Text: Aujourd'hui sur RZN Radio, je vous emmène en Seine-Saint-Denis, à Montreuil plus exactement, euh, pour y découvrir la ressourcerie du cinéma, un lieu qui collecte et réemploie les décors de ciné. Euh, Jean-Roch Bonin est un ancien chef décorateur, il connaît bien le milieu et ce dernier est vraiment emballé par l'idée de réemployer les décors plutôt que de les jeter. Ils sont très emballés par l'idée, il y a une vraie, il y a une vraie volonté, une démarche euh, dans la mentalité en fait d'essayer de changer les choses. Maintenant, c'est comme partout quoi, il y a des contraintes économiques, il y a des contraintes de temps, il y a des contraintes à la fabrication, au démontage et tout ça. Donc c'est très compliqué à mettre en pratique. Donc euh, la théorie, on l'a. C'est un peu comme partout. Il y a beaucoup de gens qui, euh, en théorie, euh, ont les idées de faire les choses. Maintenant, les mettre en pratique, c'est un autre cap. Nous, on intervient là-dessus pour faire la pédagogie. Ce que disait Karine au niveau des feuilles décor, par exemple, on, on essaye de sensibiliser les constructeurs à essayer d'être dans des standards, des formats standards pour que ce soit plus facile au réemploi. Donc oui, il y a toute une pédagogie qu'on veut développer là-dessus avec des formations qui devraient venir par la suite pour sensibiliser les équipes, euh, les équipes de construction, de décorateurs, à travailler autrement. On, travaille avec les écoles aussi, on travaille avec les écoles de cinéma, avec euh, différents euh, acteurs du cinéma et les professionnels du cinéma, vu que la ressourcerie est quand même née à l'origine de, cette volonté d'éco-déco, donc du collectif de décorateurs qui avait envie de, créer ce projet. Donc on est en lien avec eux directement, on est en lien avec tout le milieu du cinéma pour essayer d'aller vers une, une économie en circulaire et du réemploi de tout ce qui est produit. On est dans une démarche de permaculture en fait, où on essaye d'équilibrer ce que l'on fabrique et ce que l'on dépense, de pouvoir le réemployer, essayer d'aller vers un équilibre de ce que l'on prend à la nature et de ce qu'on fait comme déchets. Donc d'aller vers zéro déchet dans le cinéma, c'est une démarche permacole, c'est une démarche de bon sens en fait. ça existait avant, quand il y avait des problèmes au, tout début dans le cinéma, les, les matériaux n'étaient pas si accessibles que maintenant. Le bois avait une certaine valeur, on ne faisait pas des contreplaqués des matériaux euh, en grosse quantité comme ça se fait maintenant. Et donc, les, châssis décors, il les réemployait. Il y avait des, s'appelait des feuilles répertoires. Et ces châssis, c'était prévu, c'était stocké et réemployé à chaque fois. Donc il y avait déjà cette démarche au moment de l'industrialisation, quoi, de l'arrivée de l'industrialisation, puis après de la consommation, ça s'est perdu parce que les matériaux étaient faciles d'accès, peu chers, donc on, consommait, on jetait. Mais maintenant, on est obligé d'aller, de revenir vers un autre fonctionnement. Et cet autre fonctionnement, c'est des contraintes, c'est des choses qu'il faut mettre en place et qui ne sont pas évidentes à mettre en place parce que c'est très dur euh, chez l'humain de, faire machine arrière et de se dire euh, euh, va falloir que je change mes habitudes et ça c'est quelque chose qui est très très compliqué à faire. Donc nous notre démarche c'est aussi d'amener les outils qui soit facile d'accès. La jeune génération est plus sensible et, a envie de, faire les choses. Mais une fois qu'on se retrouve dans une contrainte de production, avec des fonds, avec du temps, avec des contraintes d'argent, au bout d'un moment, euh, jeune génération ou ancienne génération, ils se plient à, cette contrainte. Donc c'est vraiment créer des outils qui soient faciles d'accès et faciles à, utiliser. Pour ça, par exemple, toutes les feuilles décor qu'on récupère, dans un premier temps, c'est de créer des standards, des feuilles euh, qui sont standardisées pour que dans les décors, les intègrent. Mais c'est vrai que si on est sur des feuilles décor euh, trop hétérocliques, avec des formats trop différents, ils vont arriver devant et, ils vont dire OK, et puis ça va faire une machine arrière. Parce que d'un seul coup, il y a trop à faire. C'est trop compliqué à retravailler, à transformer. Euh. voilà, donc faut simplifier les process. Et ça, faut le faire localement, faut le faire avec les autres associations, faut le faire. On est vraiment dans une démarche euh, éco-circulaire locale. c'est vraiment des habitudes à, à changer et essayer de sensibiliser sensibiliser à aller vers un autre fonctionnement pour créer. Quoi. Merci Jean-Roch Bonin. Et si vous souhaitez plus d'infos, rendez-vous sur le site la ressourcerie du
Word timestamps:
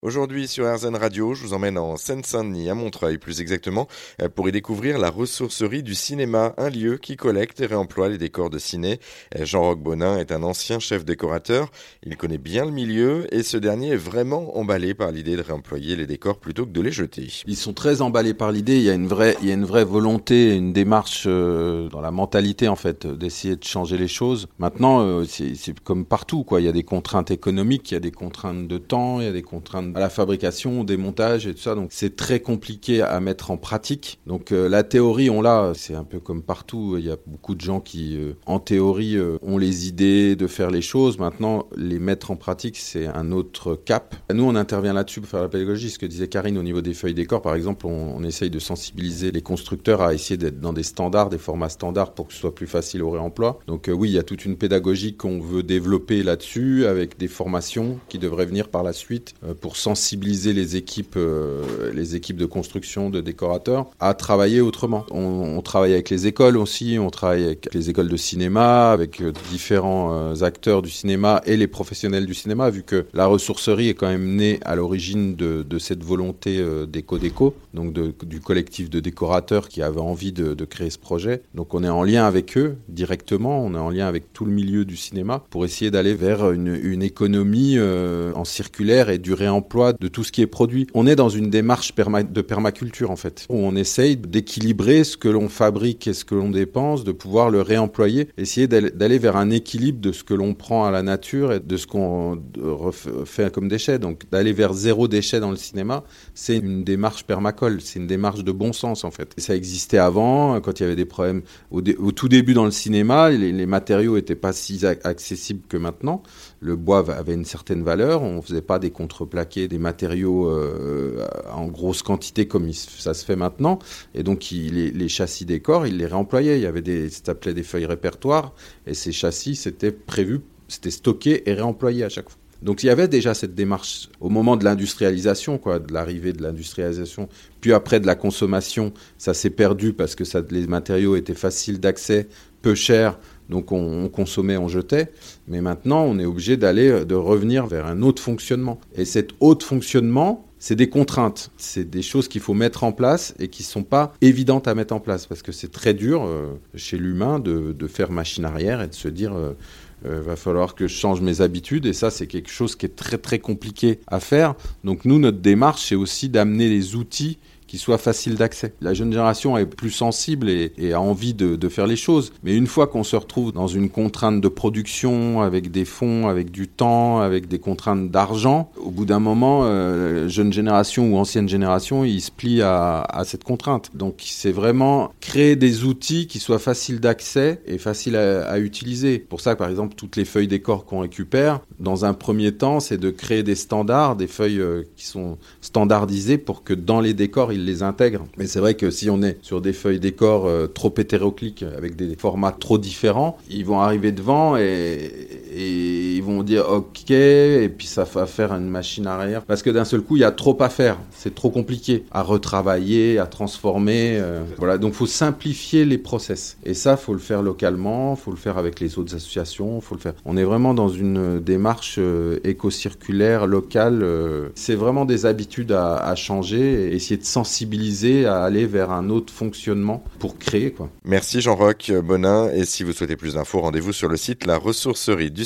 Aujourd'hui 0.00 0.46
sur 0.46 0.72
RZN 0.72 0.94
Radio, 0.94 1.34
je 1.34 1.42
vous 1.42 1.54
emmène 1.54 1.76
en 1.76 1.96
Seine-Saint-Denis, 1.96 2.70
à 2.70 2.74
Montreuil 2.76 3.18
plus 3.18 3.40
exactement, 3.40 3.88
euh, 4.22 4.28
pour 4.28 4.48
y 4.48 4.52
découvrir 4.52 4.96
la 4.96 5.10
ressourcerie 5.10 5.82
du 5.82 5.96
cinéma, 5.96 6.54
un 6.56 6.70
lieu 6.70 6.98
qui 6.98 7.16
collecte 7.16 7.60
et 7.60 7.66
réemploie 7.66 8.08
les 8.08 8.16
décors 8.16 8.48
de 8.48 8.60
ciné. 8.60 9.00
Euh, 9.36 9.44
Jean-Roch 9.44 9.80
Bonin 9.80 10.16
est 10.18 10.30
un 10.30 10.44
ancien 10.44 10.78
chef 10.78 11.04
décorateur, 11.04 11.72
il 12.04 12.16
connaît 12.16 12.38
bien 12.38 12.64
le 12.64 12.70
milieu 12.70 13.26
et 13.34 13.42
ce 13.42 13.56
dernier 13.56 13.88
est 13.88 13.96
vraiment 13.96 14.56
emballé 14.56 14.94
par 14.94 15.10
l'idée 15.10 15.34
de 15.34 15.42
réemployer 15.42 15.96
les 15.96 16.06
décors 16.06 16.38
plutôt 16.38 16.64
que 16.64 16.70
de 16.70 16.80
les 16.80 16.92
jeter. 16.92 17.26
Ils 17.48 17.56
sont 17.56 17.72
très 17.72 18.00
emballés 18.00 18.34
par 18.34 18.52
l'idée, 18.52 18.76
il 18.76 18.84
y 18.84 18.90
a 18.90 18.94
une 18.94 19.08
vraie, 19.08 19.36
il 19.42 19.48
y 19.48 19.50
a 19.50 19.54
une 19.54 19.64
vraie 19.64 19.84
volonté, 19.84 20.54
une 20.54 20.72
démarche 20.72 21.24
euh, 21.26 21.88
dans 21.88 22.00
la 22.00 22.12
mentalité 22.12 22.68
en 22.68 22.76
fait 22.76 23.04
d'essayer 23.04 23.56
de 23.56 23.64
changer 23.64 23.98
les 23.98 24.06
choses. 24.06 24.46
Maintenant, 24.60 25.24
c'est 25.24 25.80
comme 25.80 26.04
partout 26.04 26.44
quoi, 26.44 26.60
il 26.60 26.66
y 26.66 26.68
a 26.68 26.72
des 26.72 26.84
contraintes 26.84 27.32
économiques, 27.32 27.90
il 27.90 27.94
y 27.94 27.96
a 27.96 28.00
des 28.00 28.12
contraintes 28.12 28.68
de 28.68 28.78
temps, 28.78 29.18
il 29.18 29.24
y 29.24 29.28
a 29.28 29.32
des 29.32 29.42
contraintes 29.42 29.87
à 29.96 30.00
la 30.00 30.08
fabrication, 30.08 30.80
au 30.80 30.84
démontage 30.84 31.46
et 31.46 31.54
tout 31.54 31.60
ça. 31.60 31.74
Donc 31.74 31.90
c'est 31.92 32.16
très 32.16 32.40
compliqué 32.40 33.02
à 33.02 33.20
mettre 33.20 33.50
en 33.50 33.56
pratique. 33.56 34.18
Donc 34.26 34.52
euh, 34.52 34.68
la 34.68 34.82
théorie, 34.82 35.30
on 35.30 35.42
l'a. 35.42 35.72
C'est 35.74 35.94
un 35.94 36.04
peu 36.04 36.20
comme 36.20 36.42
partout. 36.42 36.96
Il 36.98 37.06
y 37.06 37.10
a 37.10 37.16
beaucoup 37.26 37.54
de 37.54 37.60
gens 37.60 37.80
qui, 37.80 38.16
euh, 38.16 38.34
en 38.46 38.58
théorie, 38.58 39.16
euh, 39.16 39.38
ont 39.42 39.58
les 39.58 39.88
idées 39.88 40.36
de 40.36 40.46
faire 40.46 40.70
les 40.70 40.82
choses. 40.82 41.18
Maintenant, 41.18 41.66
les 41.76 41.98
mettre 41.98 42.30
en 42.30 42.36
pratique, 42.36 42.76
c'est 42.76 43.06
un 43.06 43.32
autre 43.32 43.74
cap. 43.74 44.14
Nous, 44.32 44.44
on 44.44 44.54
intervient 44.54 44.92
là-dessus 44.92 45.20
pour 45.20 45.30
faire 45.30 45.42
la 45.42 45.48
pédagogie. 45.48 45.90
Ce 45.90 45.98
que 45.98 46.06
disait 46.06 46.28
Karine 46.28 46.58
au 46.58 46.62
niveau 46.62 46.80
des 46.80 46.94
feuilles 46.94 47.14
décor, 47.14 47.42
par 47.42 47.54
exemple, 47.54 47.86
on, 47.86 48.16
on 48.16 48.22
essaye 48.24 48.50
de 48.50 48.58
sensibiliser 48.58 49.30
les 49.32 49.42
constructeurs 49.42 50.02
à 50.02 50.14
essayer 50.14 50.36
d'être 50.36 50.60
dans 50.60 50.72
des 50.72 50.82
standards, 50.82 51.30
des 51.30 51.38
formats 51.38 51.68
standards 51.68 52.12
pour 52.12 52.28
que 52.28 52.34
ce 52.34 52.40
soit 52.40 52.54
plus 52.54 52.66
facile 52.66 53.02
au 53.02 53.10
réemploi. 53.10 53.58
Donc 53.66 53.90
oui, 53.92 54.10
il 54.10 54.14
y 54.14 54.18
a 54.18 54.22
toute 54.22 54.44
une 54.44 54.56
pédagogie 54.56 55.16
qu'on 55.16 55.40
veut 55.40 55.62
développer 55.62 56.22
là-dessus 56.22 56.86
avec 56.86 57.18
des 57.18 57.28
formations 57.28 57.98
qui 58.08 58.18
devraient 58.18 58.46
venir 58.46 58.68
par 58.68 58.82
la 58.82 58.92
suite 58.92 59.34
pour 59.60 59.76
sensibiliser 59.78 60.52
les 60.52 60.76
équipes, 60.76 61.14
euh, 61.16 61.92
les 61.94 62.16
équipes 62.16 62.36
de 62.36 62.46
construction, 62.46 63.10
de 63.10 63.20
décorateurs, 63.20 63.86
à 64.00 64.14
travailler 64.14 64.60
autrement. 64.60 65.06
On, 65.10 65.60
travaille 65.62 65.92
avec 65.92 66.08
les 66.08 66.26
écoles 66.26 66.56
aussi, 66.56 66.98
on 66.98 67.10
travaille 67.10 67.44
avec 67.44 67.68
les 67.74 67.90
écoles 67.90 68.08
de 68.08 68.16
cinéma, 68.16 68.90
avec 68.90 69.20
euh, 69.20 69.32
différents 69.50 70.12
euh, 70.12 70.42
acteurs 70.42 70.82
du 70.82 70.90
cinéma 70.90 71.42
et 71.46 71.56
les 71.56 71.66
professionnels 71.66 72.26
du 72.26 72.34
cinéma, 72.34 72.70
vu 72.70 72.82
que 72.82 73.06
la 73.12 73.26
ressourcerie 73.26 73.88
est 73.88 73.94
quand 73.94 74.08
même 74.08 74.36
née 74.36 74.60
à 74.64 74.76
l'origine 74.76 75.36
de, 75.36 75.78
cette 75.78 76.02
volonté 76.02 76.64
d'éco-déco, 76.88 77.54
donc 77.72 77.92
du 77.92 78.40
collectif 78.40 78.90
de 78.90 78.98
décorateurs 78.98 79.68
qui 79.68 79.80
avait 79.82 80.00
envie 80.00 80.32
de, 80.32 80.64
créer 80.64 80.90
ce 80.90 80.98
projet. 80.98 81.42
Donc 81.54 81.74
on 81.74 81.84
est 81.84 81.88
en 81.88 82.02
lien 82.02 82.26
avec 82.26 82.58
eux 82.58 82.76
directement, 82.88 83.64
on 83.64 83.74
est 83.74 83.78
en 83.78 83.90
lien 83.90 84.06
avec 84.06 84.32
tout 84.32 84.44
le 84.44 84.50
milieu 84.50 84.84
du 84.84 84.96
cinéma 84.96 85.44
pour 85.50 85.64
essayer 85.64 85.90
d'aller 85.90 86.14
vers 86.14 86.50
une, 86.50 86.74
une 86.82 87.02
économie 87.02 87.78
en 87.78 88.44
circulaire 88.44 89.08
et 89.10 89.18
du 89.18 89.32
réemploi 89.32 89.67
de 89.76 90.08
tout 90.08 90.24
ce 90.24 90.32
qui 90.32 90.42
est 90.42 90.46
produit. 90.46 90.86
On 90.94 91.06
est 91.06 91.16
dans 91.16 91.28
une 91.28 91.50
démarche 91.50 91.94
de 91.94 92.40
permaculture 92.42 93.10
en 93.10 93.16
fait, 93.16 93.46
où 93.48 93.56
on 93.56 93.76
essaye 93.76 94.16
d'équilibrer 94.16 95.04
ce 95.04 95.16
que 95.16 95.28
l'on 95.28 95.48
fabrique 95.48 96.06
et 96.06 96.14
ce 96.14 96.24
que 96.24 96.34
l'on 96.34 96.50
dépense, 96.50 97.04
de 97.04 97.12
pouvoir 97.12 97.50
le 97.50 97.60
réemployer, 97.60 98.28
essayer 98.38 98.66
d'aller 98.66 99.18
vers 99.18 99.36
un 99.36 99.50
équilibre 99.50 100.00
de 100.00 100.12
ce 100.12 100.24
que 100.24 100.34
l'on 100.34 100.54
prend 100.54 100.84
à 100.84 100.90
la 100.90 101.02
nature 101.02 101.52
et 101.52 101.60
de 101.60 101.76
ce 101.76 101.86
qu'on 101.86 102.40
fait 103.24 103.52
comme 103.52 103.68
déchets. 103.68 103.98
Donc 103.98 104.22
d'aller 104.30 104.52
vers 104.52 104.72
zéro 104.72 105.08
déchet 105.08 105.40
dans 105.40 105.50
le 105.50 105.56
cinéma, 105.56 106.04
c'est 106.34 106.56
une 106.56 106.84
démarche 106.84 107.24
permacole, 107.24 107.80
c'est 107.80 107.98
une 107.98 108.06
démarche 108.06 108.44
de 108.44 108.52
bon 108.52 108.72
sens 108.72 109.04
en 109.04 109.10
fait. 109.10 109.34
ça 109.38 109.54
existait 109.54 109.98
avant, 109.98 110.60
quand 110.60 110.80
il 110.80 110.82
y 110.82 110.86
avait 110.86 110.96
des 110.96 111.04
problèmes 111.04 111.42
au, 111.70 111.80
tout 111.82 112.28
début 112.28 112.54
dans 112.54 112.64
le 112.64 112.70
cinéma, 112.70 113.30
les, 113.30 113.52
les 113.52 113.66
matériaux 113.66 114.16
n'étaient 114.16 114.34
pas 114.34 114.52
si 114.52 114.84
accessibles 114.86 115.62
que 115.68 115.76
maintenant. 115.76 116.22
Le 116.60 116.76
bois 116.76 117.04
avait 117.10 117.34
une 117.34 117.44
certaine 117.44 117.82
valeur, 117.82 118.22
on 118.22 118.36
ne 118.36 118.40
faisait 118.40 118.62
pas 118.62 118.78
des 118.78 118.90
contreplaqués 118.90 119.57
des 119.66 119.78
matériaux 119.78 120.48
euh, 120.48 121.26
en 121.52 121.66
grosse 121.66 122.02
quantité 122.02 122.46
comme 122.46 122.72
ça 122.72 123.14
se 123.14 123.24
fait 123.24 123.34
maintenant. 123.34 123.78
Et 124.14 124.22
donc, 124.22 124.50
les, 124.52 125.08
châssis 125.08 125.44
décors, 125.44 125.86
il 125.86 125.96
les 125.96 126.06
réemployait. 126.06 126.58
Il 126.58 126.62
y 126.62 126.66
avait 126.66 126.82
des, 126.82 127.10
s'appelait 127.10 127.54
des 127.54 127.64
feuilles 127.64 127.86
répertoires. 127.86 128.54
Et 128.86 128.94
ces 128.94 129.10
châssis, 129.10 129.56
c'était 129.56 129.90
prévu, 129.90 130.42
c'était 130.68 130.90
stocké 130.90 131.48
et 131.50 131.54
réemployé 131.54 132.04
à 132.04 132.08
chaque 132.08 132.30
fois. 132.30 132.38
Donc 132.62 132.82
il 132.82 132.86
y 132.86 132.90
avait 132.90 133.06
déjà 133.06 133.34
cette 133.34 133.54
démarche 133.54 134.08
au 134.20 134.30
moment 134.30 134.56
de 134.56 134.64
l'industrialisation, 134.64 135.58
quoi, 135.58 135.78
de 135.78 135.92
l'arrivée 135.92 136.32
de 136.32 136.42
l'industrialisation, 136.42 137.28
puis 137.60 137.72
après 137.72 138.00
de 138.00 138.06
la 138.06 138.16
consommation, 138.16 138.92
ça 139.16 139.32
s'est 139.32 139.50
perdu 139.50 139.92
parce 139.92 140.16
que 140.16 140.24
les 140.50 140.66
matériaux 140.66 141.14
étaient 141.14 141.34
faciles 141.34 141.78
d'accès, 141.78 142.26
peu 142.62 142.74
chers, 142.74 143.18
donc 143.48 143.72
on, 143.72 144.08
consommait, 144.08 144.56
on 144.56 144.68
jetait. 144.68 145.10
Mais 145.46 145.60
maintenant, 145.60 146.04
on 146.04 146.18
est 146.18 146.24
obligé 146.26 146.56
d'aller, 146.56 147.04
de 147.04 147.14
revenir 147.14 147.66
vers 147.66 147.86
un 147.86 148.02
autre 148.02 148.22
fonctionnement. 148.22 148.78
Et 148.94 149.04
cet 149.04 149.30
autre 149.40 149.64
fonctionnement, 149.64 150.48
c'est 150.58 150.76
des 150.76 150.88
contraintes, 150.88 151.50
c'est 151.56 151.88
des 151.88 152.02
choses 152.02 152.28
qu'il 152.28 152.40
faut 152.40 152.54
mettre 152.54 152.84
en 152.84 152.92
place 152.92 153.34
et 153.38 153.48
qui 153.48 153.62
ne 153.62 153.68
sont 153.68 153.82
pas 153.84 154.12
évidentes 154.20 154.66
à 154.68 154.74
mettre 154.74 154.94
en 154.94 155.00
place 155.00 155.26
parce 155.26 155.42
que 155.42 155.52
c'est 155.52 155.70
très 155.70 155.94
dur 155.94 156.24
euh, 156.24 156.54
chez 156.74 156.98
l'humain 156.98 157.38
de, 157.38 157.74
faire 157.86 158.10
machine 158.10 158.44
arrière 158.44 158.82
et 158.82 158.88
de 158.88 158.94
se 158.94 159.08
dire 159.08 159.34
euh, 159.34 159.56
euh, 160.04 160.20
va 160.20 160.36
falloir 160.36 160.74
que 160.74 160.86
je 160.86 160.94
change 160.94 161.20
mes 161.20 161.40
habitudes 161.40 161.86
et 161.86 161.92
ça 161.92 162.10
c'est 162.10 162.26
quelque 162.26 162.50
chose 162.50 162.76
qui 162.76 162.86
est 162.86 162.94
très 162.94 163.18
très 163.18 163.38
compliqué 163.38 164.00
à 164.08 164.20
faire. 164.20 164.54
Donc 164.84 165.04
nous 165.04 165.18
notre 165.18 165.38
démarche 165.38 165.86
c'est 165.88 165.94
aussi 165.94 166.28
d'amener 166.28 166.68
les 166.68 166.96
outils 166.96 167.38
qui 167.68 167.78
soit 167.78 167.98
facile 167.98 168.34
d'accès. 168.34 168.72
La 168.80 168.94
jeune 168.94 169.12
génération 169.12 169.56
est 169.56 169.66
plus 169.66 169.90
sensible 169.90 170.48
et, 170.48 170.72
a 170.92 171.00
envie 171.00 171.34
de, 171.34 171.68
faire 171.68 171.86
les 171.86 171.96
choses. 171.96 172.32
Mais 172.42 172.56
une 172.56 172.66
fois 172.66 172.86
qu'on 172.86 173.04
se 173.04 173.14
retrouve 173.14 173.52
dans 173.52 173.66
une 173.66 173.90
contrainte 173.90 174.40
de 174.40 174.48
production, 174.48 175.42
avec 175.42 175.70
des 175.70 175.84
fonds, 175.84 176.28
avec 176.28 176.50
du 176.50 176.66
temps, 176.66 177.20
avec 177.20 177.46
des 177.46 177.58
contraintes 177.58 178.10
d'argent, 178.10 178.72
au 178.82 178.90
bout 178.90 179.04
d'un 179.04 179.20
moment, 179.20 179.60
euh, 179.64 180.28
jeune 180.28 180.50
génération 180.50 181.12
ou 181.12 181.18
ancienne 181.18 181.46
génération, 181.46 182.04
ils 182.04 182.22
se 182.22 182.30
plient 182.30 182.62
à, 182.62 183.04
cette 183.24 183.44
contrainte. 183.44 183.90
Donc 183.94 184.22
c'est 184.24 184.50
vraiment 184.52 185.12
créer 185.20 185.54
des 185.54 185.84
outils 185.84 186.26
qui 186.26 186.38
soient 186.38 186.58
faciles 186.58 187.00
d'accès 187.00 187.60
et 187.66 187.76
faciles 187.76 188.16
à, 188.16 188.58
utiliser. 188.58 189.18
Pour 189.18 189.42
ça, 189.42 189.54
par 189.56 189.68
exemple, 189.68 189.94
toutes 189.94 190.16
les 190.16 190.24
feuilles 190.24 190.48
décor 190.48 190.86
qu'on 190.86 191.00
récupère, 191.00 191.60
dans 191.78 192.06
un 192.06 192.14
premier 192.14 192.52
temps, 192.52 192.80
c'est 192.80 192.96
de 192.96 193.10
créer 193.10 193.42
des 193.42 193.54
standards, 193.54 194.16
des 194.16 194.26
feuilles 194.26 194.60
euh, 194.60 194.84
qui 194.96 195.04
sont 195.04 195.36
standardisées 195.60 196.38
pour 196.38 196.64
que 196.64 196.72
dans 196.72 197.00
les 197.00 197.12
décors, 197.12 197.52
les 197.64 197.82
intègrent. 197.82 198.26
Mais 198.36 198.46
c'est 198.46 198.60
vrai 198.60 198.74
que 198.74 198.90
si 198.90 199.10
on 199.10 199.22
est 199.22 199.38
sur 199.42 199.60
des 199.60 199.72
feuilles 199.72 200.00
décor 200.00 200.46
euh, 200.46 200.66
trop 200.66 200.92
hétérocliques, 200.96 201.64
avec 201.76 201.96
des 201.96 202.16
formats 202.16 202.52
trop 202.52 202.78
différents, 202.78 203.38
ils 203.50 203.64
vont 203.64 203.80
arriver 203.80 204.12
devant 204.12 204.56
et, 204.56 205.10
ils 205.66 206.22
vont 206.22 206.42
dire 206.42 206.68
OK, 206.68 207.10
et 207.10 207.68
puis 207.68 207.86
ça 207.86 208.04
va 208.04 208.26
faire 208.26 208.52
une 208.52 208.68
machine 208.68 209.06
arrière. 209.06 209.42
Parce 209.44 209.62
que 209.62 209.70
d'un 209.70 209.84
seul 209.84 210.00
coup, 210.00 210.16
il 210.16 210.20
y 210.20 210.24
a 210.24 210.30
trop 210.30 210.56
à 210.60 210.68
faire. 210.68 210.98
C'est 211.10 211.34
trop 211.34 211.50
compliqué 211.50 212.04
à 212.10 212.22
retravailler, 212.22 213.18
à 213.18 213.26
transformer. 213.26 214.18
Euh. 214.20 214.42
voilà, 214.56 214.78
donc 214.78 214.94
faut 214.94 215.06
simplifier 215.06 215.84
les 215.84 215.98
process. 215.98 216.58
Et 216.64 216.74
ça, 216.74 216.96
faut 216.96 217.12
le 217.12 217.18
faire 217.18 217.42
localement, 217.42 218.16
faut 218.16 218.30
le 218.30 218.36
faire 218.36 218.58
avec 218.58 218.80
les 218.80 218.98
autres 218.98 219.14
associations, 219.14 219.80
faut 219.80 219.94
le 219.94 220.00
faire. 220.00 220.14
On 220.24 220.36
est 220.36 220.44
vraiment 220.44 220.74
dans 220.74 220.88
une 220.88 221.40
démarche 221.40 221.96
euh, 221.98 222.38
éco-circulaire 222.44 223.46
locale. 223.46 224.04
c'est 224.54 224.74
vraiment 224.74 225.04
des 225.04 225.26
habitudes 225.26 225.72
à, 225.72 225.96
à 225.96 226.14
changer 226.14 226.58
et 226.58 226.94
essayer 226.94 227.16
de 227.16 227.24
sensibiliser 227.24 227.48
sensibiliser 227.48 228.26
à 228.26 228.42
aller 228.44 228.66
vers 228.66 228.90
un 228.90 229.08
autre 229.08 229.32
fonctionnement 229.32 230.04
pour 230.18 230.38
créer. 230.38 230.70
Quoi. 230.70 230.90
Merci 231.04 231.40
Jean-Roch 231.40 231.90
Bonin. 232.04 232.50
Et 232.52 232.64
si 232.64 232.84
vous 232.84 232.92
souhaitez 232.92 233.16
plus 233.16 233.34
d'infos, 233.34 233.60
rendez-vous 233.60 233.92
sur 233.92 234.08
le 234.08 234.16
site 234.16 234.46
la 234.46 234.58
ressourcerie 234.58 235.30
du 235.30 235.44